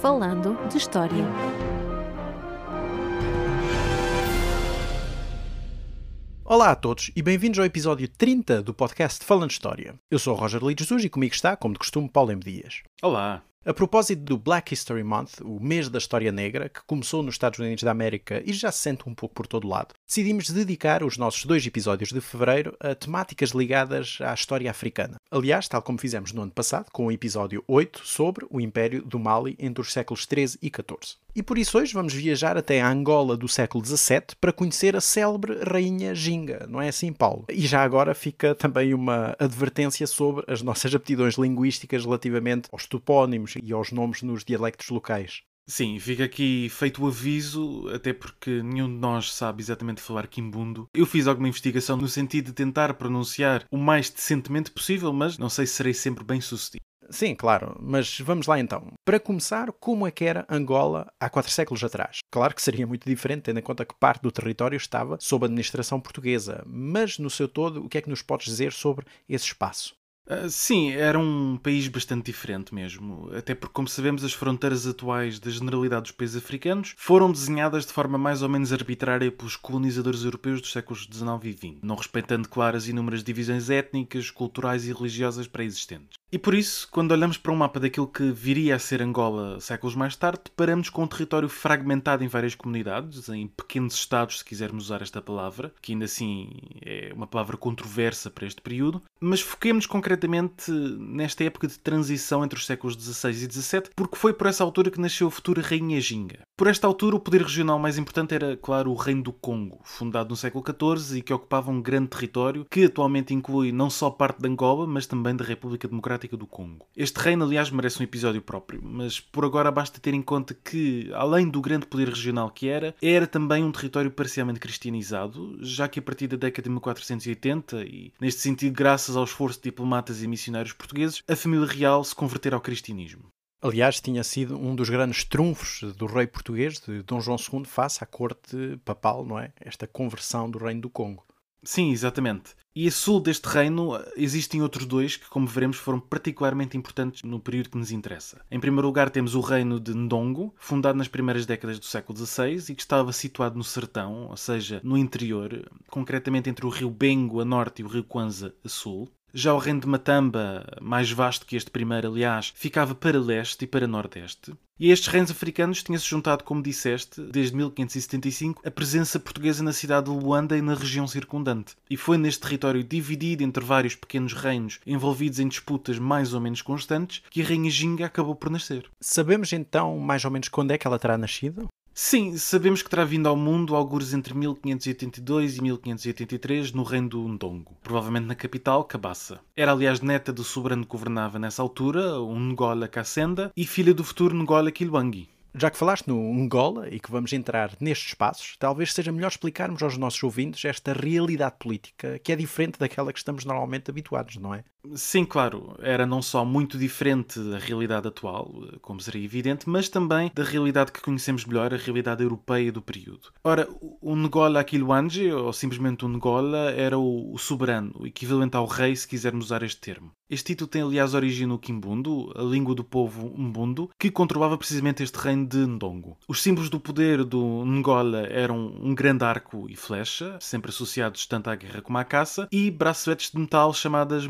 Falando 0.00 0.56
de 0.68 0.78
História. 0.78 1.24
Olá 6.44 6.70
a 6.70 6.76
todos 6.76 7.10
e 7.16 7.20
bem-vindos 7.20 7.58
ao 7.58 7.64
episódio 7.64 8.06
30 8.06 8.62
do 8.62 8.72
podcast 8.72 9.24
Falando 9.24 9.50
História. 9.50 9.96
Eu 10.08 10.20
sou 10.20 10.36
o 10.36 10.38
Roger 10.38 10.64
Lee 10.64 10.76
Jesus 10.78 11.04
e 11.04 11.08
comigo 11.08 11.34
está, 11.34 11.56
como 11.56 11.74
de 11.74 11.80
costume, 11.80 12.08
Paulo 12.08 12.30
M. 12.30 12.40
Dias. 12.40 12.84
Olá. 13.02 13.42
A 13.68 13.74
propósito 13.74 14.22
do 14.22 14.38
Black 14.38 14.72
History 14.72 15.02
Month, 15.02 15.40
o 15.42 15.60
mês 15.60 15.90
da 15.90 15.98
história 15.98 16.32
negra, 16.32 16.70
que 16.70 16.80
começou 16.86 17.22
nos 17.22 17.34
Estados 17.34 17.58
Unidos 17.58 17.82
da 17.82 17.90
América 17.90 18.42
e 18.46 18.52
já 18.52 18.72
se 18.72 18.78
sente 18.78 19.06
um 19.06 19.14
pouco 19.14 19.34
por 19.34 19.46
todo 19.46 19.68
lado, 19.68 19.94
decidimos 20.06 20.48
dedicar 20.48 21.02
os 21.02 21.18
nossos 21.18 21.44
dois 21.44 21.66
episódios 21.66 22.10
de 22.10 22.20
fevereiro 22.20 22.74
a 22.80 22.94
temáticas 22.94 23.50
ligadas 23.50 24.16
à 24.22 24.32
história 24.32 24.70
africana. 24.70 25.16
Aliás, 25.30 25.68
tal 25.68 25.82
como 25.82 25.98
fizemos 25.98 26.32
no 26.32 26.40
ano 26.40 26.50
passado, 26.50 26.86
com 26.90 27.06
o 27.06 27.12
episódio 27.12 27.62
8 27.68 28.00
sobre 28.02 28.46
o 28.48 28.58
Império 28.58 29.02
do 29.02 29.18
Mali 29.18 29.54
entre 29.58 29.82
os 29.82 29.92
séculos 29.92 30.24
13 30.24 30.58
e 30.62 30.70
14. 30.70 31.16
E 31.36 31.42
por 31.42 31.58
isso 31.58 31.76
hoje 31.78 31.92
vamos 31.92 32.14
viajar 32.14 32.56
até 32.56 32.80
a 32.80 32.90
Angola 32.90 33.36
do 33.36 33.46
século 33.46 33.84
XVII 33.84 34.36
para 34.40 34.54
conhecer 34.54 34.96
a 34.96 35.02
célebre 35.02 35.58
Rainha 35.62 36.14
Ginga, 36.14 36.66
não 36.68 36.80
é 36.80 36.88
assim, 36.88 37.12
Paulo? 37.12 37.44
E 37.50 37.66
já 37.66 37.82
agora 37.82 38.14
fica 38.14 38.54
também 38.54 38.94
uma 38.94 39.36
advertência 39.38 40.06
sobre 40.06 40.44
as 40.48 40.62
nossas 40.62 40.94
aptidões 40.94 41.34
linguísticas 41.34 42.04
relativamente 42.04 42.68
aos 42.72 42.86
topónimos 42.86 43.54
e 43.62 43.70
aos 43.70 43.92
nomes 43.92 44.22
nos 44.22 44.42
dialectos 44.42 44.88
locais. 44.88 45.42
Sim, 45.70 45.98
fica 45.98 46.24
aqui 46.24 46.70
feito 46.70 47.04
o 47.04 47.06
aviso, 47.06 47.86
até 47.94 48.14
porque 48.14 48.62
nenhum 48.62 48.88
de 48.88 48.98
nós 48.98 49.30
sabe 49.30 49.62
exatamente 49.62 50.00
falar 50.00 50.26
quimbundo. 50.26 50.88
Eu 50.94 51.04
fiz 51.04 51.26
alguma 51.26 51.46
investigação 51.46 51.94
no 51.94 52.08
sentido 52.08 52.46
de 52.46 52.52
tentar 52.54 52.94
pronunciar 52.94 53.66
o 53.70 53.76
mais 53.76 54.08
decentemente 54.08 54.70
possível, 54.70 55.12
mas 55.12 55.36
não 55.36 55.50
sei 55.50 55.66
se 55.66 55.74
serei 55.74 55.92
sempre 55.92 56.24
bem 56.24 56.40
sucedido. 56.40 56.82
Sim, 57.10 57.34
claro, 57.34 57.76
mas 57.80 58.18
vamos 58.20 58.46
lá 58.46 58.58
então. 58.58 58.92
Para 59.04 59.20
começar, 59.20 59.70
como 59.72 60.06
é 60.06 60.10
que 60.10 60.24
era 60.24 60.46
Angola 60.48 61.10
há 61.20 61.28
quatro 61.28 61.52
séculos 61.52 61.84
atrás? 61.84 62.18
Claro 62.30 62.54
que 62.54 62.62
seria 62.62 62.86
muito 62.86 63.06
diferente, 63.06 63.42
tendo 63.42 63.60
em 63.60 63.62
conta 63.62 63.84
que 63.84 63.94
parte 63.94 64.22
do 64.22 64.32
território 64.32 64.76
estava 64.76 65.18
sob 65.20 65.44
administração 65.44 66.00
portuguesa, 66.00 66.62
mas 66.66 67.18
no 67.18 67.28
seu 67.28 67.46
todo, 67.46 67.84
o 67.84 67.88
que 67.88 67.98
é 67.98 68.02
que 68.02 68.10
nos 68.10 68.22
podes 68.22 68.46
dizer 68.46 68.72
sobre 68.72 69.06
esse 69.28 69.44
espaço? 69.44 69.94
Uh, 70.30 70.50
sim, 70.50 70.90
era 70.90 71.18
um 71.18 71.56
país 71.56 71.88
bastante 71.88 72.26
diferente 72.26 72.74
mesmo. 72.74 73.30
Até 73.34 73.54
porque, 73.54 73.72
como 73.72 73.88
sabemos, 73.88 74.22
as 74.22 74.34
fronteiras 74.34 74.86
atuais 74.86 75.38
da 75.38 75.50
generalidade 75.50 76.02
dos 76.02 76.10
países 76.10 76.36
africanos 76.36 76.94
foram 76.98 77.32
desenhadas 77.32 77.86
de 77.86 77.94
forma 77.94 78.18
mais 78.18 78.42
ou 78.42 78.48
menos 78.48 78.70
arbitrária 78.70 79.32
pelos 79.32 79.56
colonizadores 79.56 80.24
europeus 80.24 80.60
dos 80.60 80.70
séculos 80.70 81.08
XIX 81.10 81.44
e 81.44 81.52
XX, 81.52 81.78
não 81.82 81.96
respeitando, 81.96 82.46
claro, 82.46 82.76
as 82.76 82.88
inúmeras 82.88 83.24
divisões 83.24 83.70
étnicas, 83.70 84.30
culturais 84.30 84.86
e 84.86 84.92
religiosas 84.92 85.46
pré-existentes. 85.46 86.17
E 86.30 86.38
por 86.38 86.54
isso, 86.54 86.86
quando 86.90 87.12
olhamos 87.12 87.38
para 87.38 87.52
um 87.52 87.56
mapa 87.56 87.80
daquilo 87.80 88.06
que 88.06 88.30
viria 88.30 88.76
a 88.76 88.78
ser 88.78 89.00
Angola 89.00 89.58
séculos 89.60 89.96
mais 89.96 90.14
tarde, 90.14 90.42
deparamos 90.44 90.90
com 90.90 91.02
um 91.02 91.06
território 91.06 91.48
fragmentado 91.48 92.22
em 92.22 92.28
várias 92.28 92.54
comunidades, 92.54 93.30
em 93.30 93.46
pequenos 93.46 93.94
estados, 93.94 94.38
se 94.38 94.44
quisermos 94.44 94.84
usar 94.84 95.00
esta 95.00 95.22
palavra, 95.22 95.72
que 95.80 95.92
ainda 95.92 96.04
assim 96.04 96.50
é 96.84 97.12
uma 97.14 97.26
palavra 97.26 97.56
controversa 97.56 98.30
para 98.30 98.46
este 98.46 98.60
período, 98.60 99.02
mas 99.18 99.40
foquemos 99.40 99.86
concretamente 99.86 100.70
nesta 100.70 101.44
época 101.44 101.66
de 101.66 101.78
transição 101.78 102.44
entre 102.44 102.58
os 102.58 102.66
séculos 102.66 102.94
XVI 102.94 103.30
e 103.30 103.50
XVII, 103.50 103.82
porque 103.96 104.16
foi 104.16 104.34
por 104.34 104.48
essa 104.48 104.62
altura 104.62 104.90
que 104.90 105.00
nasceu 105.00 105.28
a 105.28 105.30
futura 105.30 105.62
Rainha 105.62 105.98
Ginga. 105.98 106.40
Por 106.58 106.66
esta 106.66 106.88
altura, 106.88 107.14
o 107.14 107.20
poder 107.20 107.42
regional 107.42 107.78
mais 107.78 107.98
importante 107.98 108.34
era, 108.34 108.56
claro, 108.56 108.90
o 108.90 108.96
Reino 108.96 109.22
do 109.22 109.32
Congo, 109.32 109.78
fundado 109.84 110.30
no 110.30 110.36
século 110.36 110.64
XIV 110.66 111.18
e 111.18 111.22
que 111.22 111.32
ocupava 111.32 111.70
um 111.70 111.80
grande 111.80 112.08
território 112.08 112.66
que 112.68 112.86
atualmente 112.86 113.32
inclui 113.32 113.70
não 113.70 113.88
só 113.88 114.10
parte 114.10 114.42
de 114.42 114.48
Angola, 114.48 114.84
mas 114.84 115.06
também 115.06 115.36
da 115.36 115.44
República 115.44 115.86
Democrática 115.86 116.36
do 116.36 116.48
Congo. 116.48 116.84
Este 116.96 117.16
reino, 117.18 117.44
aliás, 117.44 117.70
merece 117.70 118.00
um 118.00 118.02
episódio 118.02 118.42
próprio, 118.42 118.80
mas 118.82 119.20
por 119.20 119.44
agora 119.44 119.70
basta 119.70 120.00
ter 120.00 120.14
em 120.14 120.20
conta 120.20 120.52
que, 120.52 121.08
além 121.14 121.48
do 121.48 121.60
grande 121.60 121.86
poder 121.86 122.08
regional 122.08 122.50
que 122.50 122.68
era, 122.68 122.92
era 123.00 123.28
também 123.28 123.62
um 123.62 123.70
território 123.70 124.10
parcialmente 124.10 124.58
cristianizado, 124.58 125.56
já 125.60 125.86
que 125.86 126.00
a 126.00 126.02
partir 126.02 126.26
da 126.26 126.36
década 126.36 126.64
de 126.64 126.70
1480, 126.70 127.84
e 127.84 128.12
neste 128.20 128.40
sentido 128.40 128.74
graças 128.74 129.16
ao 129.16 129.22
esforço 129.22 129.60
de 129.60 129.70
diplomatas 129.70 130.24
e 130.24 130.26
missionários 130.26 130.72
portugueses, 130.72 131.22
a 131.28 131.36
família 131.36 131.68
real 131.68 132.02
se 132.02 132.16
convertera 132.16 132.56
ao 132.56 132.60
cristianismo. 132.60 133.30
Aliás, 133.60 134.00
tinha 134.00 134.22
sido 134.22 134.56
um 134.56 134.74
dos 134.74 134.88
grandes 134.88 135.24
trunfos 135.24 135.92
do 135.94 136.06
rei 136.06 136.26
português, 136.28 136.80
de 136.80 137.02
Dom 137.02 137.20
João 137.20 137.36
II, 137.36 137.64
face 137.64 138.02
à 138.04 138.06
corte 138.06 138.78
papal, 138.84 139.24
não 139.24 139.38
é? 139.38 139.52
Esta 139.60 139.86
conversão 139.86 140.48
do 140.48 140.58
reino 140.58 140.82
do 140.82 140.90
Congo. 140.90 141.26
Sim, 141.62 141.90
exatamente. 141.90 142.56
E 142.74 142.86
a 142.86 142.92
sul 142.92 143.18
deste 143.20 143.46
reino 143.46 143.98
existem 144.16 144.62
outros 144.62 144.86
dois 144.86 145.16
que, 145.16 145.28
como 145.28 145.48
veremos, 145.48 145.78
foram 145.78 145.98
particularmente 145.98 146.76
importantes 146.76 147.24
no 147.24 147.40
período 147.40 147.70
que 147.70 147.78
nos 147.78 147.90
interessa. 147.90 148.40
Em 148.48 148.60
primeiro 148.60 148.86
lugar, 148.86 149.10
temos 149.10 149.34
o 149.34 149.40
reino 149.40 149.80
de 149.80 149.92
Ndongo, 149.92 150.54
fundado 150.56 150.96
nas 150.96 151.08
primeiras 151.08 151.44
décadas 151.44 151.80
do 151.80 151.84
século 151.84 152.16
XVI 152.16 152.70
e 152.70 152.74
que 152.76 152.82
estava 152.82 153.12
situado 153.12 153.58
no 153.58 153.64
sertão, 153.64 154.28
ou 154.28 154.36
seja, 154.36 154.80
no 154.84 154.96
interior, 154.96 155.68
concretamente 155.88 156.48
entre 156.48 156.64
o 156.64 156.68
rio 156.68 156.90
Bengo 156.90 157.40
a 157.40 157.44
norte 157.44 157.82
e 157.82 157.84
o 157.84 157.88
rio 157.88 158.04
Kwanza 158.04 158.54
a 158.64 158.68
sul. 158.68 159.10
Já 159.32 159.52
o 159.52 159.58
reino 159.58 159.80
de 159.80 159.86
Matamba, 159.86 160.64
mais 160.80 161.10
vasto 161.10 161.44
que 161.44 161.56
este 161.56 161.70
primeiro, 161.70 162.08
aliás, 162.08 162.52
ficava 162.54 162.94
para 162.94 163.20
leste 163.20 163.64
e 163.64 163.66
para 163.66 163.86
nordeste. 163.86 164.54
E 164.80 164.90
a 164.90 164.94
estes 164.94 165.08
reinos 165.08 165.30
africanos 165.30 165.82
tinha-se 165.82 166.08
juntado, 166.08 166.44
como 166.44 166.62
disseste, 166.62 167.20
desde 167.20 167.56
1575, 167.56 168.62
a 168.64 168.70
presença 168.70 169.18
portuguesa 169.18 169.62
na 169.62 169.72
cidade 169.72 170.08
de 170.08 170.16
Luanda 170.16 170.56
e 170.56 170.62
na 170.62 170.74
região 170.74 171.06
circundante. 171.06 171.74
E 171.90 171.96
foi 171.96 172.16
neste 172.16 172.40
território 172.40 172.84
dividido 172.84 173.42
entre 173.42 173.64
vários 173.64 173.96
pequenos 173.96 174.32
reinos 174.32 174.78
envolvidos 174.86 175.40
em 175.40 175.48
disputas 175.48 175.98
mais 175.98 176.32
ou 176.32 176.40
menos 176.40 176.62
constantes 176.62 177.22
que 177.28 177.42
a 177.42 177.44
Rainha 177.44 177.70
Ginga 177.70 178.06
acabou 178.06 178.36
por 178.36 178.50
nascer. 178.50 178.88
Sabemos 179.00 179.52
então 179.52 179.98
mais 179.98 180.24
ou 180.24 180.30
menos 180.30 180.48
quando 180.48 180.70
é 180.70 180.78
que 180.78 180.86
ela 180.86 180.98
terá 180.98 181.18
nascido? 181.18 181.68
Sim, 182.00 182.36
sabemos 182.36 182.80
que 182.80 182.88
terá 182.88 183.04
vindo 183.04 183.28
ao 183.28 183.34
mundo 183.34 183.74
alguns 183.74 184.14
entre 184.14 184.32
1582 184.32 185.56
e 185.56 185.62
1583 185.62 186.70
no 186.70 186.84
reino 186.84 187.08
do 187.08 187.28
Ndongo, 187.28 187.76
provavelmente 187.82 188.26
na 188.26 188.36
capital, 188.36 188.84
Cabassa. 188.84 189.40
Era 189.56 189.72
aliás 189.72 190.00
neta 190.00 190.32
do 190.32 190.44
soberano 190.44 190.84
que 190.84 190.92
governava 190.92 191.40
nessa 191.40 191.60
altura, 191.60 192.20
o 192.20 192.32
Ngola 192.38 192.86
Kassenda, 192.86 193.50
e 193.56 193.66
filha 193.66 193.92
do 193.92 194.04
futuro 194.04 194.32
Ngola 194.32 194.70
Kilwangi. 194.70 195.28
Já 195.54 195.70
que 195.70 195.76
falaste 195.76 196.06
no 196.06 196.20
Angola 196.40 196.88
e 196.88 197.00
que 197.00 197.10
vamos 197.10 197.32
entrar 197.32 197.72
nestes 197.80 198.10
espaços, 198.10 198.54
talvez 198.60 198.92
seja 198.92 199.10
melhor 199.10 199.28
explicarmos 199.28 199.82
aos 199.82 199.96
nossos 199.96 200.22
ouvintes 200.22 200.64
esta 200.64 200.92
realidade 200.92 201.56
política 201.58 202.18
que 202.20 202.30
é 202.30 202.36
diferente 202.36 202.78
daquela 202.78 203.12
que 203.12 203.18
estamos 203.18 203.44
normalmente 203.44 203.90
habituados, 203.90 204.36
não 204.36 204.54
é? 204.54 204.62
Sim, 204.94 205.24
claro. 205.24 205.76
Era 205.80 206.06
não 206.06 206.22
só 206.22 206.44
muito 206.44 206.78
diferente 206.78 207.38
da 207.40 207.58
realidade 207.58 208.08
atual, 208.08 208.52
como 208.80 209.00
seria 209.00 209.24
evidente, 209.24 209.68
mas 209.68 209.88
também 209.88 210.30
da 210.34 210.44
realidade 210.44 210.92
que 210.92 211.00
conhecemos 211.00 211.44
melhor, 211.44 211.74
a 211.74 211.76
realidade 211.76 212.22
europeia 212.22 212.70
do 212.70 212.80
período. 212.80 213.32
Ora, 213.42 213.68
o 213.80 214.14
Ngola 214.14 214.60
Aquilwange, 214.60 215.30
ou 215.32 215.52
simplesmente 215.52 216.04
o 216.04 216.08
Ngola, 216.08 216.70
era 216.72 216.98
o, 216.98 217.36
soberano, 217.38 218.06
equivalente 218.06 218.56
ao 218.56 218.66
rei, 218.66 218.94
se 218.94 219.08
quisermos 219.08 219.46
usar 219.46 219.62
este 219.62 219.80
termo. 219.80 220.12
Este 220.30 220.48
título 220.48 220.68
tem, 220.68 220.82
aliás, 220.82 221.14
origem 221.14 221.46
no 221.46 221.58
Kimbundo, 221.58 222.32
a 222.36 222.42
língua 222.42 222.74
do 222.74 222.84
povo 222.84 223.32
Mbundo, 223.36 223.90
que 223.98 224.10
controlava 224.10 224.58
precisamente 224.58 225.02
este 225.02 225.16
reino 225.16 225.46
de 225.46 225.56
Ndongo. 225.58 226.18
Os 226.28 226.42
símbolos 226.42 226.68
do 226.68 226.78
poder 226.78 227.24
do 227.24 227.64
Ngola 227.64 228.26
eram 228.26 228.74
um 228.80 228.94
grande 228.94 229.24
arco 229.24 229.66
e 229.70 229.74
flecha, 229.74 230.36
sempre 230.40 230.70
associados 230.70 231.26
tanto 231.26 231.48
à 231.48 231.56
guerra 231.56 231.80
como 231.80 231.96
à 231.96 232.04
caça, 232.04 232.46
e 232.52 232.70
braçoletes 232.70 233.30
de 233.30 233.38
metal 233.38 233.72
chamadas 233.72 234.26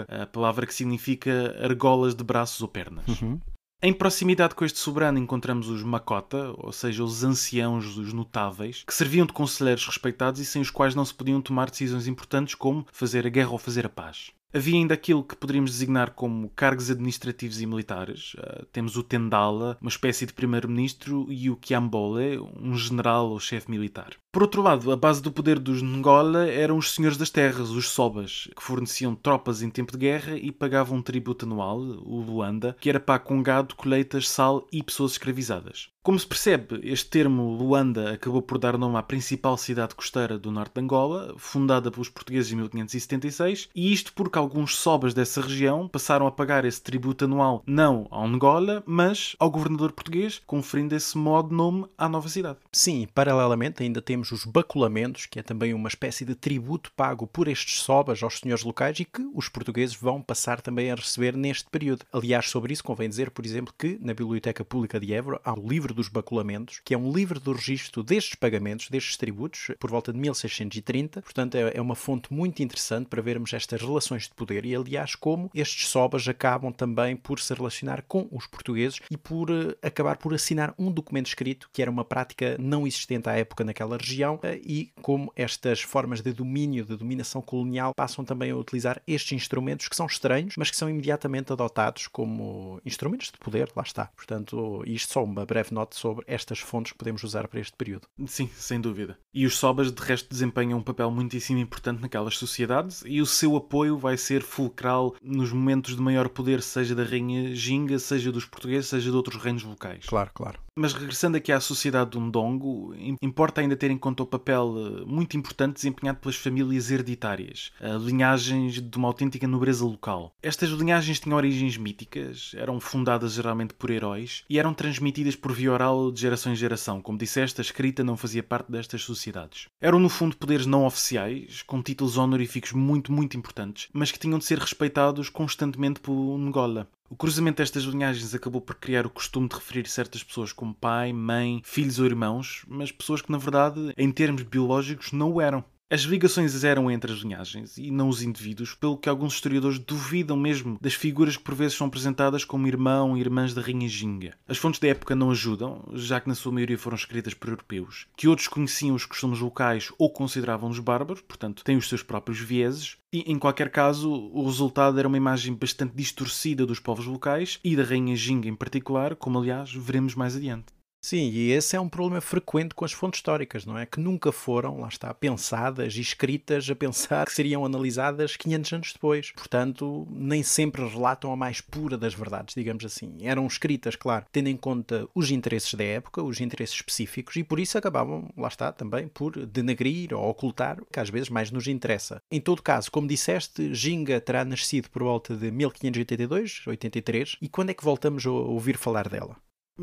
a 0.00 0.26
palavra 0.26 0.66
que 0.66 0.74
significa 0.74 1.56
argolas 1.62 2.14
de 2.14 2.24
braços 2.24 2.60
ou 2.60 2.68
pernas. 2.68 3.06
Uhum. 3.20 3.40
Em 3.84 3.92
proximidade 3.92 4.54
com 4.54 4.64
este 4.64 4.78
soberano 4.78 5.18
encontramos 5.18 5.68
os 5.68 5.82
Makota, 5.82 6.54
ou 6.56 6.70
seja, 6.70 7.02
os 7.02 7.24
anciãos, 7.24 7.96
os 7.96 8.12
notáveis, 8.12 8.84
que 8.86 8.94
serviam 8.94 9.26
de 9.26 9.32
conselheiros 9.32 9.84
respeitados 9.84 10.40
e 10.40 10.44
sem 10.44 10.62
os 10.62 10.70
quais 10.70 10.94
não 10.94 11.04
se 11.04 11.12
podiam 11.12 11.42
tomar 11.42 11.68
decisões 11.68 12.06
importantes 12.06 12.54
como 12.54 12.86
fazer 12.92 13.26
a 13.26 13.30
guerra 13.30 13.50
ou 13.50 13.58
fazer 13.58 13.84
a 13.84 13.88
paz. 13.88 14.30
Havia 14.54 14.76
ainda 14.76 14.94
aquilo 14.94 15.24
que 15.24 15.34
poderíamos 15.34 15.72
designar 15.72 16.10
como 16.10 16.50
cargos 16.50 16.90
administrativos 16.90 17.60
e 17.60 17.66
militares. 17.66 18.34
Uh, 18.34 18.66
temos 18.66 18.96
o 18.96 19.02
Tendala, 19.02 19.78
uma 19.80 19.88
espécie 19.88 20.26
de 20.26 20.32
primeiro-ministro, 20.32 21.26
e 21.30 21.50
o 21.50 21.56
Kiambole, 21.56 22.38
um 22.38 22.76
general 22.76 23.30
ou 23.30 23.40
chefe 23.40 23.70
militar. 23.70 24.12
Por 24.32 24.44
outro 24.44 24.62
lado, 24.62 24.90
a 24.90 24.96
base 24.96 25.20
do 25.20 25.30
poder 25.30 25.58
dos 25.58 25.82
Ngola 25.82 26.48
eram 26.48 26.78
os 26.78 26.94
senhores 26.94 27.18
das 27.18 27.28
terras, 27.28 27.68
os 27.68 27.90
Sobas, 27.90 28.48
que 28.56 28.62
forneciam 28.62 29.14
tropas 29.14 29.60
em 29.60 29.68
tempo 29.68 29.92
de 29.92 29.98
guerra 29.98 30.38
e 30.38 30.50
pagavam 30.50 30.96
um 30.96 31.02
tributo 31.02 31.44
anual, 31.44 31.78
o 31.78 32.18
Luanda, 32.22 32.74
que 32.80 32.88
era 32.88 32.98
pago 32.98 33.26
com 33.26 33.42
gado, 33.42 33.74
colheitas, 33.74 34.26
sal 34.26 34.66
e 34.72 34.82
pessoas 34.82 35.12
escravizadas. 35.12 35.92
Como 36.02 36.18
se 36.18 36.26
percebe, 36.26 36.80
este 36.82 37.08
termo 37.10 37.54
Luanda 37.54 38.12
acabou 38.12 38.42
por 38.42 38.58
dar 38.58 38.76
nome 38.76 38.96
à 38.96 39.02
principal 39.04 39.56
cidade 39.56 39.94
costeira 39.94 40.36
do 40.36 40.50
norte 40.50 40.74
de 40.74 40.80
Angola, 40.80 41.32
fundada 41.36 41.92
pelos 41.92 42.08
portugueses 42.08 42.50
em 42.50 42.56
1576, 42.56 43.68
e 43.72 43.92
isto 43.92 44.12
porque 44.12 44.36
alguns 44.36 44.74
sobas 44.74 45.14
dessa 45.14 45.40
região 45.40 45.86
passaram 45.86 46.26
a 46.26 46.32
pagar 46.32 46.64
esse 46.64 46.82
tributo 46.82 47.26
anual 47.26 47.62
não 47.64 48.08
ao 48.10 48.24
Angola, 48.24 48.82
mas 48.84 49.36
ao 49.38 49.48
governador 49.48 49.92
português, 49.92 50.42
conferindo 50.44 50.88
desse 50.88 51.16
modo 51.16 51.54
nome 51.54 51.86
à 51.96 52.08
nova 52.08 52.28
cidade. 52.28 52.58
Sim, 52.72 53.06
paralelamente 53.14 53.84
ainda 53.84 54.02
temos 54.02 54.21
os 54.30 54.44
baculamentos, 54.44 55.26
que 55.26 55.38
é 55.38 55.42
também 55.42 55.74
uma 55.74 55.88
espécie 55.88 56.24
de 56.24 56.34
tributo 56.34 56.92
pago 56.94 57.26
por 57.26 57.48
estes 57.48 57.80
sobas 57.80 58.22
aos 58.22 58.38
senhores 58.38 58.62
locais 58.62 59.00
e 59.00 59.04
que 59.04 59.22
os 59.34 59.48
portugueses 59.48 59.96
vão 59.96 60.22
passar 60.22 60.60
também 60.60 60.90
a 60.90 60.94
receber 60.94 61.36
neste 61.36 61.68
período. 61.70 62.04
Aliás, 62.12 62.48
sobre 62.48 62.72
isso 62.72 62.84
convém 62.84 63.08
dizer, 63.08 63.30
por 63.30 63.44
exemplo, 63.44 63.74
que 63.76 63.98
na 64.00 64.14
Biblioteca 64.14 64.64
Pública 64.64 65.00
de 65.00 65.12
Évora 65.12 65.40
há 65.44 65.52
um 65.52 65.66
livro 65.66 65.94
dos 65.94 66.08
baculamentos, 66.08 66.80
que 66.84 66.94
é 66.94 66.98
um 66.98 67.10
livro 67.10 67.40
do 67.40 67.52
registro 67.52 68.02
destes 68.02 68.34
pagamentos, 68.34 68.88
destes 68.88 69.16
tributos, 69.16 69.70
por 69.78 69.90
volta 69.90 70.12
de 70.12 70.18
1630. 70.18 71.22
Portanto, 71.22 71.54
é, 71.54 71.72
é 71.74 71.80
uma 71.80 71.94
fonte 71.94 72.32
muito 72.32 72.62
interessante 72.62 73.06
para 73.06 73.22
vermos 73.22 73.52
estas 73.52 73.80
relações 73.80 74.24
de 74.24 74.34
poder 74.34 74.64
e, 74.64 74.74
aliás, 74.74 75.14
como 75.14 75.50
estes 75.54 75.88
sobas 75.88 76.28
acabam 76.28 76.72
também 76.72 77.16
por 77.16 77.40
se 77.40 77.54
relacionar 77.54 78.02
com 78.02 78.28
os 78.30 78.46
portugueses 78.46 79.00
e 79.10 79.16
por 79.16 79.50
uh, 79.50 79.74
acabar 79.82 80.16
por 80.16 80.34
assinar 80.34 80.74
um 80.78 80.90
documento 80.90 81.26
escrito, 81.26 81.70
que 81.72 81.80
era 81.80 81.90
uma 81.90 82.04
prática 82.04 82.56
não 82.58 82.86
existente 82.86 83.28
à 83.28 83.32
época 83.32 83.64
naquela 83.64 83.96
região, 83.96 84.11
uh, 84.20 84.60
e 84.64 84.92
como 85.00 85.32
estas 85.36 85.80
formas 85.80 86.20
de 86.20 86.32
domínio, 86.32 86.84
de 86.84 86.96
dominação 86.96 87.40
colonial, 87.40 87.92
passam 87.94 88.24
também 88.24 88.50
a 88.50 88.56
utilizar 88.56 89.00
estes 89.06 89.32
instrumentos 89.32 89.88
que 89.88 89.96
são 89.96 90.06
estranhos, 90.06 90.54
mas 90.56 90.70
que 90.70 90.76
são 90.76 90.88
imediatamente 90.88 91.52
adotados 91.52 92.06
como 92.06 92.80
instrumentos 92.84 93.30
de 93.30 93.38
poder, 93.38 93.70
lá 93.74 93.82
está. 93.82 94.06
Portanto, 94.16 94.82
isto 94.86 95.12
só 95.12 95.24
uma 95.24 95.46
breve 95.46 95.74
nota 95.74 95.96
sobre 95.96 96.24
estas 96.26 96.58
fontes 96.58 96.92
que 96.92 96.98
podemos 96.98 97.22
usar 97.22 97.48
para 97.48 97.60
este 97.60 97.76
período. 97.76 98.06
Sim, 98.26 98.48
sem 98.54 98.80
dúvida. 98.80 99.18
E 99.32 99.46
os 99.46 99.56
Sobas, 99.56 99.92
de 99.92 100.02
resto, 100.02 100.28
desempenham 100.28 100.78
um 100.78 100.82
papel 100.82 101.10
muitíssimo 101.10 101.58
importante 101.58 102.00
naquelas 102.00 102.36
sociedades 102.36 103.02
e 103.06 103.20
o 103.20 103.26
seu 103.26 103.56
apoio 103.56 103.96
vai 103.96 104.16
ser 104.16 104.42
fulcral 104.42 105.14
nos 105.22 105.52
momentos 105.52 105.96
de 105.96 106.02
maior 106.02 106.28
poder, 106.28 106.62
seja 106.62 106.94
da 106.94 107.04
Rainha 107.04 107.54
Ginga, 107.54 107.98
seja 107.98 108.32
dos 108.32 108.44
portugueses, 108.44 108.90
seja 108.90 109.10
de 109.10 109.16
outros 109.16 109.42
reinos 109.42 109.62
locais. 109.62 110.04
Claro, 110.06 110.30
claro. 110.34 110.58
Mas 110.74 110.94
regressando 110.94 111.36
aqui 111.36 111.52
à 111.52 111.60
sociedade 111.60 112.10
do 112.10 112.20
Ndongo, 112.20 112.94
importa 113.20 113.60
ainda 113.60 113.76
ter 113.76 113.90
em 113.90 113.98
conta 114.02 114.22
o 114.22 114.26
papel 114.26 114.74
eh, 114.76 115.04
muito 115.06 115.36
importante 115.36 115.76
desempenhado 115.76 116.18
pelas 116.18 116.36
famílias 116.36 116.90
hereditárias, 116.90 117.72
linhagens 118.00 118.80
de 118.80 118.96
uma 118.98 119.08
autêntica 119.08 119.46
nobreza 119.46 119.84
local. 119.84 120.34
Estas 120.42 120.70
linhagens 120.70 121.20
tinham 121.20 121.36
origens 121.36 121.76
míticas, 121.76 122.52
eram 122.56 122.80
fundadas 122.80 123.32
geralmente 123.32 123.74
por 123.74 123.90
heróis 123.90 124.44
e 124.50 124.58
eram 124.58 124.74
transmitidas 124.74 125.36
por 125.36 125.52
via 125.52 125.72
oral 125.72 126.10
de 126.10 126.20
geração 126.20 126.52
em 126.52 126.56
geração. 126.56 127.00
Como 127.00 127.18
disseste, 127.18 127.60
a 127.60 127.64
escrita 127.64 128.02
não 128.02 128.16
fazia 128.16 128.42
parte 128.42 128.70
destas 128.70 129.02
sociedades. 129.02 129.68
Eram, 129.80 129.98
no 129.98 130.08
fundo, 130.08 130.36
poderes 130.36 130.66
não 130.66 130.84
oficiais, 130.84 131.62
com 131.62 131.82
títulos 131.82 132.18
honoríficos 132.18 132.72
muito, 132.72 133.12
muito 133.12 133.36
importantes, 133.36 133.88
mas 133.92 134.10
que 134.10 134.18
tinham 134.18 134.38
de 134.38 134.44
ser 134.44 134.58
respeitados 134.58 135.28
constantemente 135.28 136.00
por 136.00 136.12
Ngola. 136.38 136.88
O 137.12 137.14
cruzamento 137.14 137.58
destas 137.58 137.82
linhagens 137.82 138.34
acabou 138.34 138.58
por 138.58 138.74
criar 138.74 139.04
o 139.04 139.10
costume 139.10 139.46
de 139.46 139.54
referir 139.54 139.86
certas 139.86 140.24
pessoas 140.24 140.50
como 140.50 140.72
pai, 140.72 141.12
mãe, 141.12 141.60
filhos 141.62 141.98
ou 141.98 142.06
irmãos, 142.06 142.64
mas 142.66 142.90
pessoas 142.90 143.20
que 143.20 143.30
na 143.30 143.36
verdade, 143.36 143.92
em 143.98 144.10
termos 144.10 144.44
biológicos, 144.44 145.12
não 145.12 145.30
o 145.30 145.38
eram. 145.38 145.62
As 145.92 146.04
ligações 146.04 146.64
eram 146.64 146.90
entre 146.90 147.12
as 147.12 147.18
linhagens 147.18 147.76
e 147.76 147.90
não 147.90 148.08
os 148.08 148.22
indivíduos, 148.22 148.74
pelo 148.74 148.96
que 148.96 149.10
alguns 149.10 149.34
historiadores 149.34 149.78
duvidam 149.78 150.38
mesmo 150.38 150.78
das 150.80 150.94
figuras 150.94 151.36
que 151.36 151.42
por 151.42 151.54
vezes 151.54 151.76
são 151.76 151.86
apresentadas 151.86 152.46
como 152.46 152.66
irmão 152.66 153.14
e 153.14 153.20
irmãs 153.20 153.52
da 153.52 153.60
Rainha 153.60 153.86
Ginga. 153.86 154.34
As 154.48 154.56
fontes 154.56 154.80
da 154.80 154.88
época 154.88 155.14
não 155.14 155.30
ajudam, 155.30 155.86
já 155.92 156.18
que 156.18 156.30
na 156.30 156.34
sua 156.34 156.50
maioria 156.50 156.78
foram 156.78 156.96
escritas 156.96 157.34
por 157.34 157.50
europeus, 157.50 158.06
que 158.16 158.26
outros 158.26 158.48
conheciam 158.48 158.96
os 158.96 159.04
costumes 159.04 159.40
locais 159.40 159.92
ou 159.98 160.08
consideravam-nos 160.08 160.78
bárbaros, 160.78 161.20
portanto 161.20 161.62
têm 161.62 161.76
os 161.76 161.90
seus 161.90 162.02
próprios 162.02 162.40
vieses, 162.40 162.96
e 163.12 163.30
em 163.30 163.38
qualquer 163.38 163.70
caso 163.70 164.10
o 164.10 164.46
resultado 164.46 164.98
era 164.98 165.06
uma 165.06 165.18
imagem 165.18 165.52
bastante 165.52 165.94
distorcida 165.94 166.64
dos 166.64 166.80
povos 166.80 167.04
locais 167.04 167.60
e 167.62 167.76
da 167.76 167.84
Rainha 167.84 168.16
Ginga 168.16 168.48
em 168.48 168.56
particular, 168.56 169.14
como 169.14 169.38
aliás 169.38 169.70
veremos 169.70 170.14
mais 170.14 170.36
adiante. 170.36 170.72
Sim, 171.04 171.30
e 171.30 171.50
esse 171.50 171.74
é 171.74 171.80
um 171.80 171.88
problema 171.88 172.20
frequente 172.20 172.76
com 172.76 172.84
as 172.84 172.92
fontes 172.92 173.18
históricas, 173.18 173.66
não 173.66 173.76
é? 173.76 173.84
Que 173.84 173.98
nunca 173.98 174.30
foram, 174.30 174.78
lá 174.78 174.86
está, 174.86 175.12
pensadas 175.12 175.96
e 175.96 176.00
escritas 176.00 176.70
a 176.70 176.76
pensar 176.76 177.26
que 177.26 177.32
seriam 177.32 177.64
analisadas 177.64 178.36
500 178.36 178.72
anos 178.72 178.92
depois. 178.92 179.32
Portanto, 179.32 180.06
nem 180.08 180.44
sempre 180.44 180.86
relatam 180.86 181.32
a 181.32 181.36
mais 181.36 181.60
pura 181.60 181.98
das 181.98 182.14
verdades, 182.14 182.54
digamos 182.54 182.84
assim. 182.84 183.16
Eram 183.22 183.44
escritas, 183.48 183.96
claro, 183.96 184.26
tendo 184.30 184.46
em 184.46 184.56
conta 184.56 185.08
os 185.12 185.32
interesses 185.32 185.74
da 185.74 185.82
época, 185.82 186.22
os 186.22 186.40
interesses 186.40 186.76
específicos, 186.76 187.34
e 187.34 187.42
por 187.42 187.58
isso 187.58 187.76
acabavam, 187.76 188.30
lá 188.36 188.46
está, 188.46 188.70
também 188.70 189.08
por 189.08 189.44
denegrir 189.44 190.14
ou 190.14 190.30
ocultar 190.30 190.80
o 190.80 190.86
que 190.86 191.00
às 191.00 191.10
vezes 191.10 191.28
mais 191.28 191.50
nos 191.50 191.66
interessa. 191.66 192.22
Em 192.30 192.40
todo 192.40 192.62
caso, 192.62 192.92
como 192.92 193.08
disseste, 193.08 193.74
Ginga 193.74 194.20
terá 194.20 194.44
nascido 194.44 194.88
por 194.88 195.02
volta 195.02 195.36
de 195.36 195.50
1582, 195.50 196.62
83, 196.68 197.38
e 197.42 197.48
quando 197.48 197.70
é 197.70 197.74
que 197.74 197.84
voltamos 197.84 198.24
a 198.24 198.30
ouvir 198.30 198.76
falar 198.76 199.08
dela? 199.08 199.36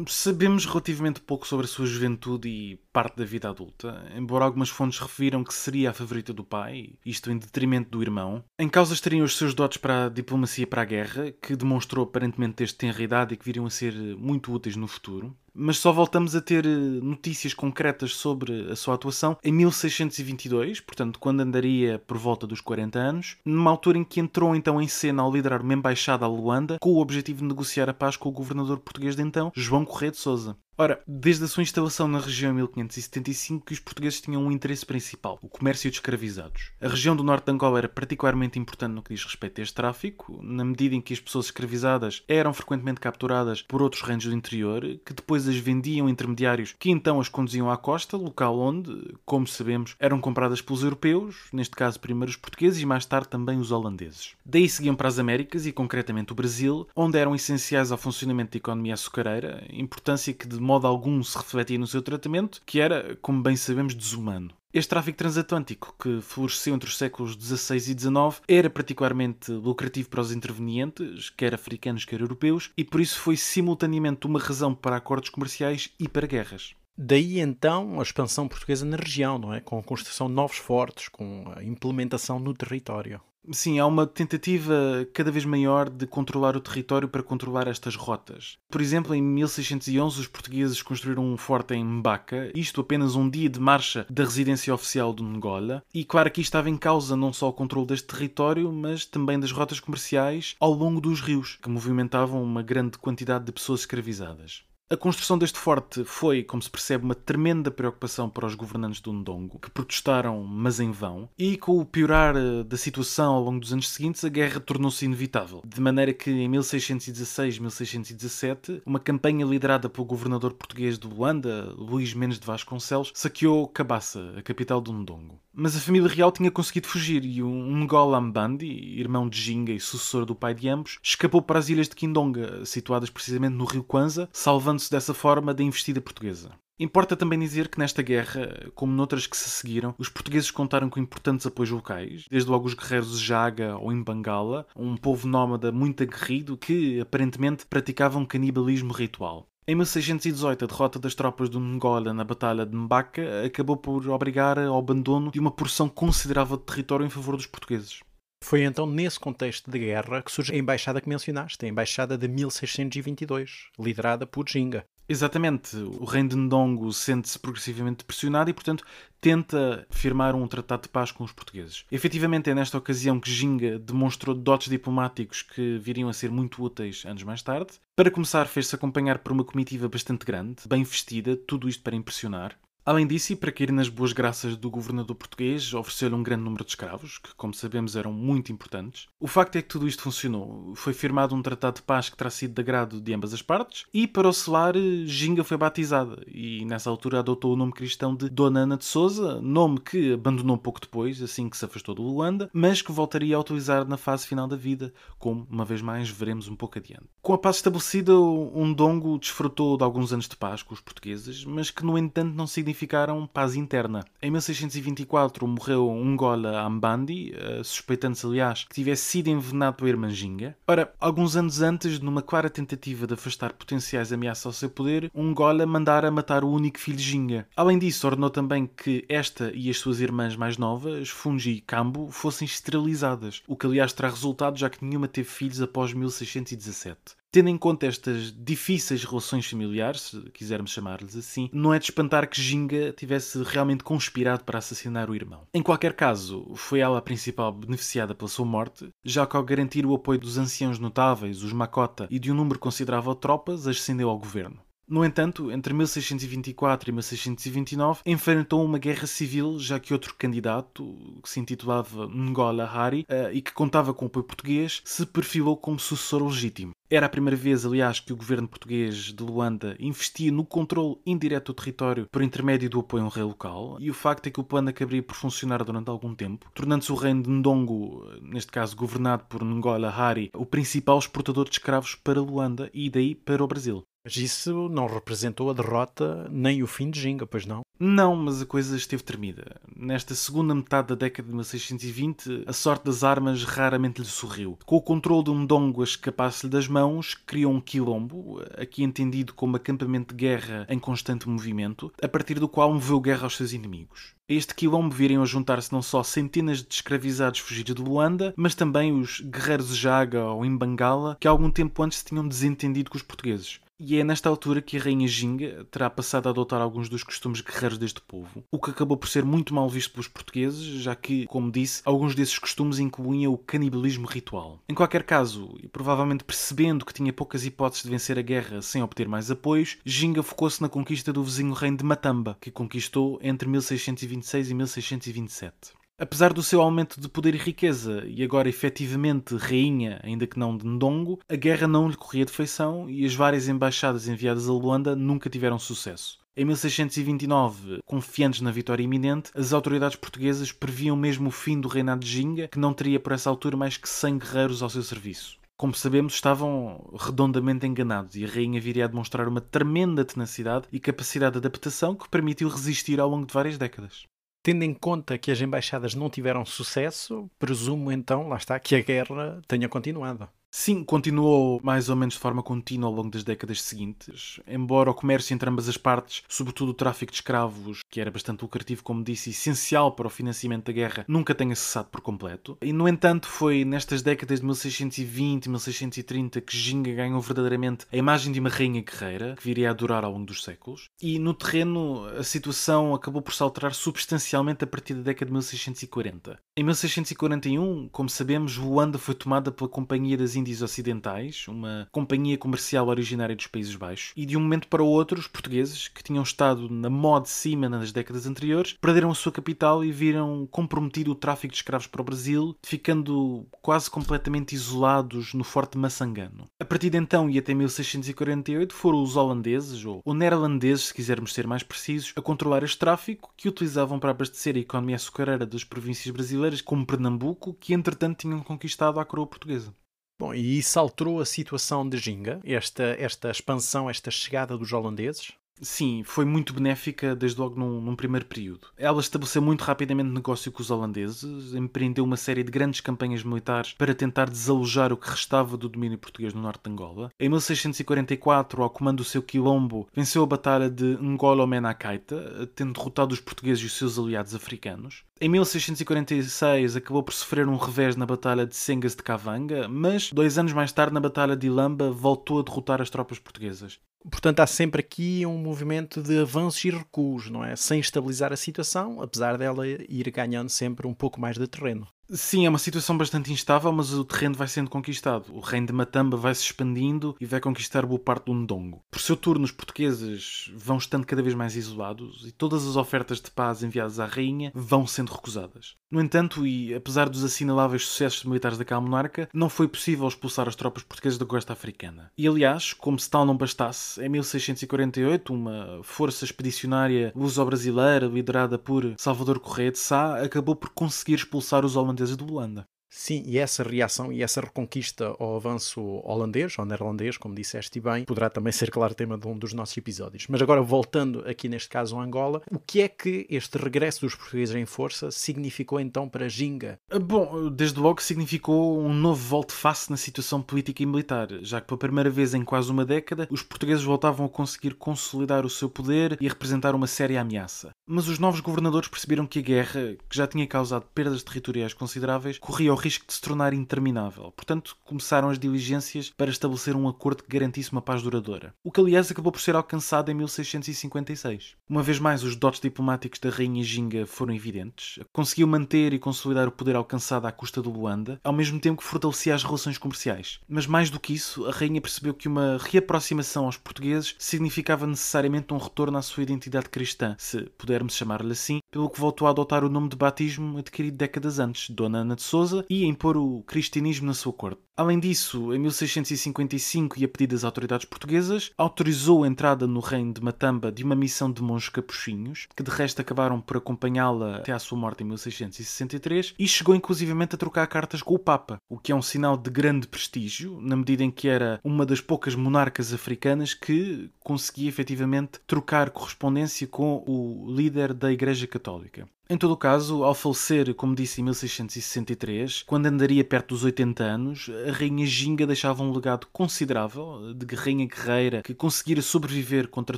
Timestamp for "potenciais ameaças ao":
223.53-224.53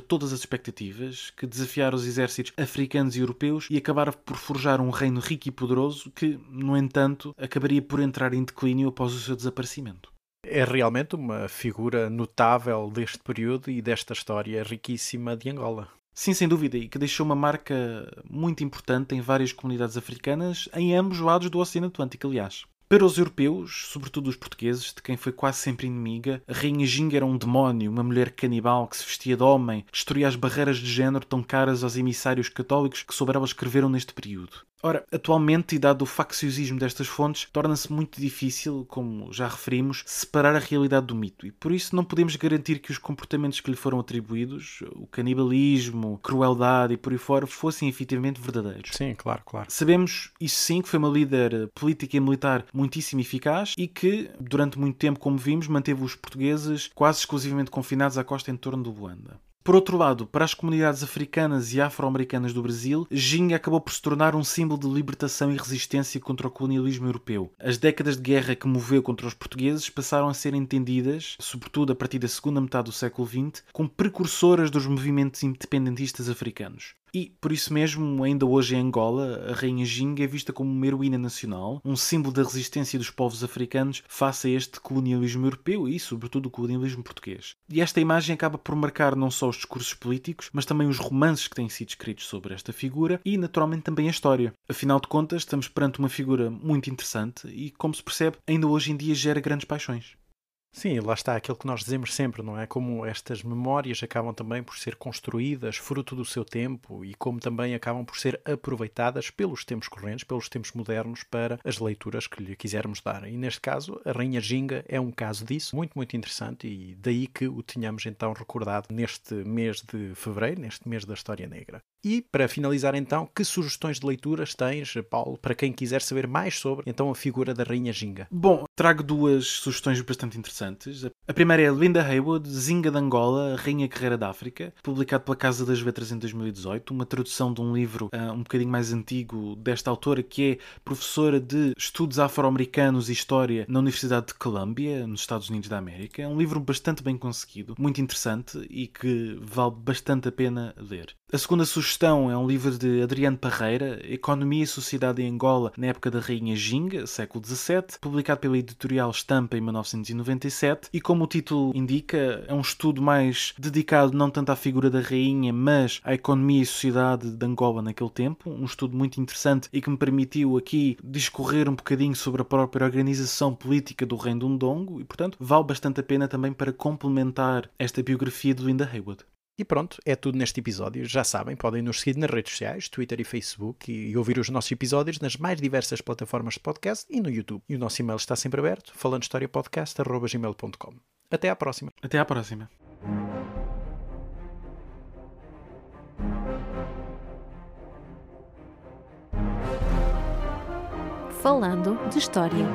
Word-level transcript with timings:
todas 0.00 0.32
as 0.32 0.40
expectativas, 0.40 1.30
que 1.36 1.46
desafiara 1.46 1.94
os 1.94 2.06
exércitos 2.06 2.52
africanos 2.56 3.14
e 3.14 3.20
europeus 3.20 3.66
e 3.70 3.76
acabara 3.76 4.12
por 4.12 4.36
forjar 4.36 4.80
um 4.80 4.90
reino 4.90 5.20
rico 5.20 5.48
e 5.48 5.52
poderoso 5.52 6.10
que, 6.10 6.38
no 6.48 6.76
entanto, 6.76 7.34
acabaria 7.38 7.82
por 7.82 8.00
entrar 8.00 8.32
em 8.32 8.44
declínio 8.44 8.88
após 8.88 9.12
o 9.12 9.20
seu 9.20 9.36
desaparecimento. 9.36 10.10
É 10.44 10.64
realmente 10.64 11.14
uma 11.14 11.48
figura 11.48 12.10
notável 12.10 12.90
deste 12.90 13.18
período 13.18 13.70
e 13.70 13.80
desta 13.80 14.12
história 14.12 14.62
riquíssima 14.62 15.36
de 15.36 15.50
Angola. 15.50 15.88
Sim, 16.14 16.34
sem 16.34 16.46
dúvida, 16.46 16.76
e 16.76 16.88
que 16.88 16.98
deixou 16.98 17.24
uma 17.24 17.34
marca 17.34 17.74
muito 18.28 18.62
importante 18.62 19.14
em 19.14 19.20
várias 19.20 19.52
comunidades 19.52 19.96
africanas, 19.96 20.68
em 20.74 20.94
ambos 20.94 21.18
os 21.18 21.24
lados 21.24 21.48
do 21.48 21.58
Oceano 21.58 21.86
Atlântico, 21.86 22.26
aliás. 22.26 22.64
Para 22.92 23.06
os 23.06 23.16
europeus, 23.16 23.86
sobretudo 23.90 24.28
os 24.28 24.36
portugueses, 24.36 24.92
de 24.92 25.00
quem 25.00 25.16
foi 25.16 25.32
quase 25.32 25.56
sempre 25.56 25.86
inimiga, 25.86 26.42
a 26.46 26.52
Rainha 26.52 26.84
Ginga 26.84 27.16
era 27.16 27.24
um 27.24 27.38
demónio, 27.38 27.90
uma 27.90 28.02
mulher 28.02 28.32
canibal 28.32 28.86
que 28.86 28.98
se 28.98 29.06
vestia 29.06 29.34
de 29.34 29.42
homem, 29.42 29.86
destruía 29.90 30.28
as 30.28 30.36
barreiras 30.36 30.76
de 30.76 30.92
género 30.92 31.24
tão 31.24 31.42
caras 31.42 31.82
aos 31.82 31.96
emissários 31.96 32.50
católicos 32.50 33.02
que 33.02 33.14
elas 33.34 33.48
escreveram 33.48 33.88
neste 33.88 34.12
período. 34.12 34.58
Ora, 34.84 35.04
atualmente, 35.12 35.76
e 35.76 35.78
dado 35.78 36.02
o 36.02 36.06
facciosismo 36.06 36.76
destas 36.76 37.06
fontes, 37.06 37.48
torna-se 37.52 37.92
muito 37.92 38.20
difícil, 38.20 38.84
como 38.88 39.32
já 39.32 39.46
referimos, 39.46 40.02
separar 40.04 40.56
a 40.56 40.58
realidade 40.58 41.06
do 41.06 41.14
mito, 41.14 41.46
e 41.46 41.52
por 41.52 41.70
isso 41.70 41.94
não 41.94 42.04
podemos 42.04 42.34
garantir 42.34 42.80
que 42.80 42.90
os 42.90 42.98
comportamentos 42.98 43.60
que 43.60 43.70
lhe 43.70 43.76
foram 43.76 44.00
atribuídos, 44.00 44.82
o 44.96 45.06
canibalismo, 45.06 46.18
crueldade 46.20 46.94
e 46.94 46.96
por 46.96 47.12
aí 47.12 47.18
fora, 47.18 47.46
fossem 47.46 47.88
efetivamente 47.88 48.40
verdadeiros. 48.40 48.90
Sim, 48.92 49.14
claro, 49.14 49.42
claro. 49.46 49.70
Sabemos, 49.70 50.32
isso 50.40 50.56
sim, 50.56 50.82
que 50.82 50.88
foi 50.88 50.98
uma 50.98 51.08
líder 51.08 51.70
política 51.74 52.16
e 52.16 52.20
militar 52.20 52.66
muitíssimo 52.74 53.20
eficaz 53.20 53.74
e 53.78 53.86
que, 53.86 54.30
durante 54.40 54.78
muito 54.80 54.98
tempo, 54.98 55.20
como 55.20 55.38
vimos, 55.38 55.68
manteve 55.68 56.02
os 56.02 56.16
portugueses 56.16 56.90
quase 56.92 57.20
exclusivamente 57.20 57.70
confinados 57.70 58.18
à 58.18 58.24
costa 58.24 58.50
em 58.50 58.56
torno 58.56 58.82
do 58.82 58.90
Luanda. 58.90 59.40
Por 59.64 59.76
outro 59.76 59.96
lado, 59.96 60.26
para 60.26 60.44
as 60.44 60.54
comunidades 60.54 61.04
africanas 61.04 61.72
e 61.72 61.80
afro-americanas 61.80 62.52
do 62.52 62.62
Brasil, 62.62 63.06
Ginga 63.08 63.54
acabou 63.54 63.80
por 63.80 63.92
se 63.92 64.02
tornar 64.02 64.34
um 64.34 64.42
símbolo 64.42 64.80
de 64.80 64.88
libertação 64.88 65.52
e 65.52 65.56
resistência 65.56 66.20
contra 66.20 66.48
o 66.48 66.50
colonialismo 66.50 67.06
europeu. 67.06 67.52
As 67.60 67.78
décadas 67.78 68.16
de 68.16 68.22
guerra 68.22 68.56
que 68.56 68.66
moveu 68.66 69.00
contra 69.04 69.24
os 69.24 69.34
portugueses 69.34 69.88
passaram 69.88 70.28
a 70.28 70.34
ser 70.34 70.52
entendidas, 70.52 71.36
sobretudo 71.38 71.92
a 71.92 71.96
partir 71.96 72.18
da 72.18 72.26
segunda 72.26 72.60
metade 72.60 72.86
do 72.86 72.92
século 72.92 73.28
XX, 73.28 73.62
como 73.72 73.88
precursoras 73.88 74.68
dos 74.68 74.84
movimentos 74.84 75.44
independentistas 75.44 76.28
africanos. 76.28 76.94
E, 77.14 77.30
por 77.40 77.52
isso 77.52 77.74
mesmo, 77.74 78.24
ainda 78.24 78.46
hoje 78.46 78.74
em 78.74 78.80
Angola, 78.80 79.46
a 79.50 79.52
Rainha 79.52 79.84
Ginga 79.84 80.24
é 80.24 80.26
vista 80.26 80.50
como 80.50 80.70
uma 80.70 80.86
heroína 80.86 81.18
nacional, 81.18 81.78
um 81.84 81.94
símbolo 81.94 82.32
da 82.32 82.42
resistência 82.42 82.98
dos 82.98 83.10
povos 83.10 83.44
africanos 83.44 84.02
face 84.08 84.48
a 84.48 84.50
este 84.50 84.80
colonialismo 84.80 85.44
europeu 85.44 85.86
e, 85.86 86.00
sobretudo, 86.00 86.46
o 86.46 86.50
colonialismo 86.50 87.02
português. 87.02 87.54
E 87.68 87.82
esta 87.82 88.00
imagem 88.00 88.32
acaba 88.32 88.56
por 88.56 88.74
marcar 88.74 89.14
não 89.14 89.30
só 89.30 89.50
os 89.50 89.56
discursos 89.56 89.92
políticos, 89.92 90.48
mas 90.54 90.64
também 90.64 90.88
os 90.88 90.98
romances 90.98 91.46
que 91.46 91.54
têm 91.54 91.68
sido 91.68 91.90
escritos 91.90 92.26
sobre 92.26 92.54
esta 92.54 92.72
figura 92.72 93.20
e, 93.24 93.36
naturalmente, 93.36 93.82
também 93.82 94.08
a 94.08 94.10
história. 94.10 94.54
Afinal 94.66 94.98
de 94.98 95.08
contas, 95.08 95.42
estamos 95.42 95.68
perante 95.68 95.98
uma 95.98 96.08
figura 96.08 96.50
muito 96.50 96.88
interessante 96.88 97.46
e, 97.48 97.70
como 97.72 97.94
se 97.94 98.02
percebe, 98.02 98.38
ainda 98.46 98.66
hoje 98.66 98.90
em 98.90 98.96
dia 98.96 99.14
gera 99.14 99.38
grandes 99.38 99.66
paixões. 99.66 100.16
Sim, 100.74 100.98
lá 101.00 101.12
está 101.14 101.36
aquilo 101.36 101.56
que 101.56 101.66
nós 101.66 101.80
dizemos 101.80 102.14
sempre, 102.14 102.42
não 102.42 102.58
é? 102.58 102.66
Como 102.66 103.04
estas 103.04 103.42
memórias 103.42 104.02
acabam 104.02 104.34
também 104.34 104.62
por 104.62 104.76
ser 104.78 104.96
construídas 104.96 105.76
fruto 105.76 106.16
do 106.16 106.24
seu 106.24 106.44
tempo 106.44 107.04
e 107.04 107.14
como 107.14 107.38
também 107.38 107.74
acabam 107.74 108.04
por 108.04 108.18
ser 108.18 108.40
aproveitadas 108.44 109.30
pelos 109.30 109.64
tempos 109.66 109.86
correntes, 109.86 110.24
pelos 110.24 110.48
tempos 110.48 110.72
modernos 110.72 111.24
para 111.24 111.58
as 111.62 111.78
leituras 111.78 112.26
que 112.26 112.42
lhe 112.42 112.56
quisermos 112.56 113.00
dar. 113.02 113.28
E 113.28 113.36
neste 113.36 113.60
caso, 113.60 114.00
a 114.04 114.12
Rainha 114.12 114.40
Ginga 114.40 114.82
é 114.88 114.98
um 114.98 115.12
caso 115.12 115.44
disso, 115.44 115.76
muito, 115.76 115.92
muito 115.94 116.16
interessante 116.16 116.66
e 116.66 116.94
daí 116.96 117.26
que 117.26 117.46
o 117.46 117.62
tenhamos 117.62 118.06
então 118.06 118.32
recordado 118.32 118.86
neste 118.90 119.34
mês 119.34 119.82
de 119.82 120.14
fevereiro, 120.14 120.60
neste 120.62 120.88
mês 120.88 121.04
da 121.04 121.14
História 121.14 121.46
Negra. 121.46 121.82
E, 122.04 122.20
para 122.20 122.48
finalizar 122.48 122.96
então, 122.96 123.28
que 123.32 123.44
sugestões 123.44 124.00
de 124.00 124.06
leituras 124.06 124.54
tens, 124.54 124.94
Paulo, 125.08 125.38
para 125.38 125.54
quem 125.54 125.72
quiser 125.72 126.02
saber 126.02 126.26
mais 126.26 126.58
sobre 126.58 126.84
então 126.86 127.10
a 127.10 127.14
figura 127.14 127.54
da 127.54 127.62
Rainha 127.62 127.92
Ginga? 127.92 128.26
Bom, 128.30 128.64
trago 128.74 129.04
duas 129.04 129.46
sugestões 129.46 130.00
bastante 130.00 130.36
interessantes. 130.36 131.04
A 131.28 131.32
primeira 131.32 131.62
é 131.62 131.70
Linda 131.70 132.02
Haywood, 132.02 132.48
Zinga 132.48 132.90
de 132.90 132.98
Angola, 132.98 133.56
Rainha 133.56 133.86
Guerreira 133.86 134.18
da 134.18 134.28
África, 134.28 134.74
publicado 134.82 135.22
pela 135.24 135.36
Casa 135.36 135.64
das 135.64 135.80
Letras 135.80 136.10
em 136.10 136.18
2018, 136.18 136.90
uma 136.90 137.06
tradução 137.06 137.54
de 137.54 137.60
um 137.60 137.72
livro 137.72 138.10
uh, 138.12 138.32
um 138.32 138.42
bocadinho 138.42 138.70
mais 138.70 138.92
antigo 138.92 139.54
desta 139.56 139.88
autora, 139.88 140.22
que 140.24 140.52
é 140.52 140.58
professora 140.84 141.38
de 141.38 141.72
Estudos 141.76 142.18
Afro-Americanos 142.18 143.08
e 143.08 143.12
História 143.12 143.64
na 143.68 143.78
Universidade 143.78 144.28
de 144.28 144.34
Columbia, 144.34 145.06
nos 145.06 145.20
Estados 145.20 145.48
Unidos 145.48 145.68
da 145.68 145.78
América. 145.78 146.20
É 146.20 146.26
um 146.26 146.36
livro 146.36 146.58
bastante 146.58 147.00
bem 147.00 147.16
conseguido, 147.16 147.76
muito 147.78 148.00
interessante 148.00 148.58
e 148.68 148.88
que 148.88 149.38
vale 149.40 149.74
bastante 149.76 150.28
a 150.28 150.32
pena 150.32 150.74
ler. 150.76 151.14
A 151.32 151.38
segunda 151.38 151.64
sugestão 151.64 151.91
é 152.00 152.36
um 152.36 152.46
livro 152.46 152.78
de 152.78 153.02
Adriano 153.02 153.36
Parreira, 153.36 154.00
Economia 154.10 154.64
e 154.64 154.66
Sociedade 154.66 155.22
em 155.22 155.30
Angola 155.30 155.72
na 155.76 155.88
época 155.88 156.10
da 156.10 156.20
Rainha 156.20 156.56
Ginga, 156.56 157.06
século 157.06 157.44
XVII, 157.44 157.98
publicado 158.00 158.40
pela 158.40 158.56
editorial 158.56 159.10
Estampa 159.10 159.58
em 159.58 159.60
1997, 159.60 160.88
e 160.90 161.00
como 161.00 161.24
o 161.24 161.26
título 161.26 161.70
indica, 161.74 162.44
é 162.48 162.54
um 162.54 162.62
estudo 162.62 163.02
mais 163.02 163.52
dedicado 163.58 164.16
não 164.16 164.30
tanto 164.30 164.50
à 164.50 164.56
figura 164.56 164.88
da 164.88 165.00
rainha, 165.00 165.52
mas 165.52 166.00
à 166.02 166.14
economia 166.14 166.62
e 166.62 166.66
sociedade 166.66 167.30
de 167.30 167.46
Angola 167.46 167.82
naquele 167.82 168.10
tempo, 168.10 168.50
um 168.50 168.64
estudo 168.64 168.96
muito 168.96 169.20
interessante 169.20 169.68
e 169.70 169.80
que 169.82 169.90
me 169.90 169.98
permitiu 169.98 170.56
aqui 170.56 170.96
discorrer 171.04 171.68
um 171.68 171.74
bocadinho 171.74 172.16
sobre 172.16 172.40
a 172.40 172.44
própria 172.44 172.86
organização 172.86 173.54
política 173.54 174.06
do 174.06 174.16
Reino 174.16 174.40
do 174.40 174.48
Ndongo, 174.48 174.98
e 174.98 175.04
portanto 175.04 175.36
vale 175.38 175.64
bastante 175.64 176.00
a 176.00 176.02
pena 176.02 176.26
também 176.26 176.54
para 176.54 176.72
complementar 176.72 177.68
esta 177.78 178.02
biografia 178.02 178.54
de 178.54 178.64
Linda 178.64 178.88
Haywood. 178.90 179.24
E 179.62 179.64
pronto, 179.64 179.98
é 180.04 180.16
tudo 180.16 180.36
neste 180.36 180.58
episódio. 180.58 181.04
Já 181.04 181.22
sabem, 181.22 181.54
podem 181.54 181.82
nos 181.82 182.00
seguir 182.00 182.18
nas 182.18 182.28
redes 182.28 182.50
sociais, 182.50 182.88
Twitter 182.88 183.20
e 183.20 183.24
Facebook, 183.24 183.92
e 183.92 184.16
ouvir 184.16 184.36
os 184.36 184.48
nossos 184.48 184.72
episódios 184.72 185.20
nas 185.20 185.36
mais 185.36 185.60
diversas 185.60 186.00
plataformas 186.00 186.54
de 186.54 186.60
podcast 186.60 187.06
e 187.08 187.20
no 187.20 187.30
YouTube. 187.30 187.62
E 187.68 187.76
o 187.76 187.78
nosso 187.78 188.02
e-mail 188.02 188.16
está 188.16 188.34
sempre 188.34 188.58
aberto, 188.58 188.92
falandohistoriapodcast.gmail.com. 188.92 190.94
Até 191.30 191.48
à 191.48 191.54
próxima. 191.54 191.92
Até 192.02 192.18
à 192.18 192.24
próxima. 192.24 192.68
Falando 201.40 201.96
de 202.10 202.18
História. 202.18 202.66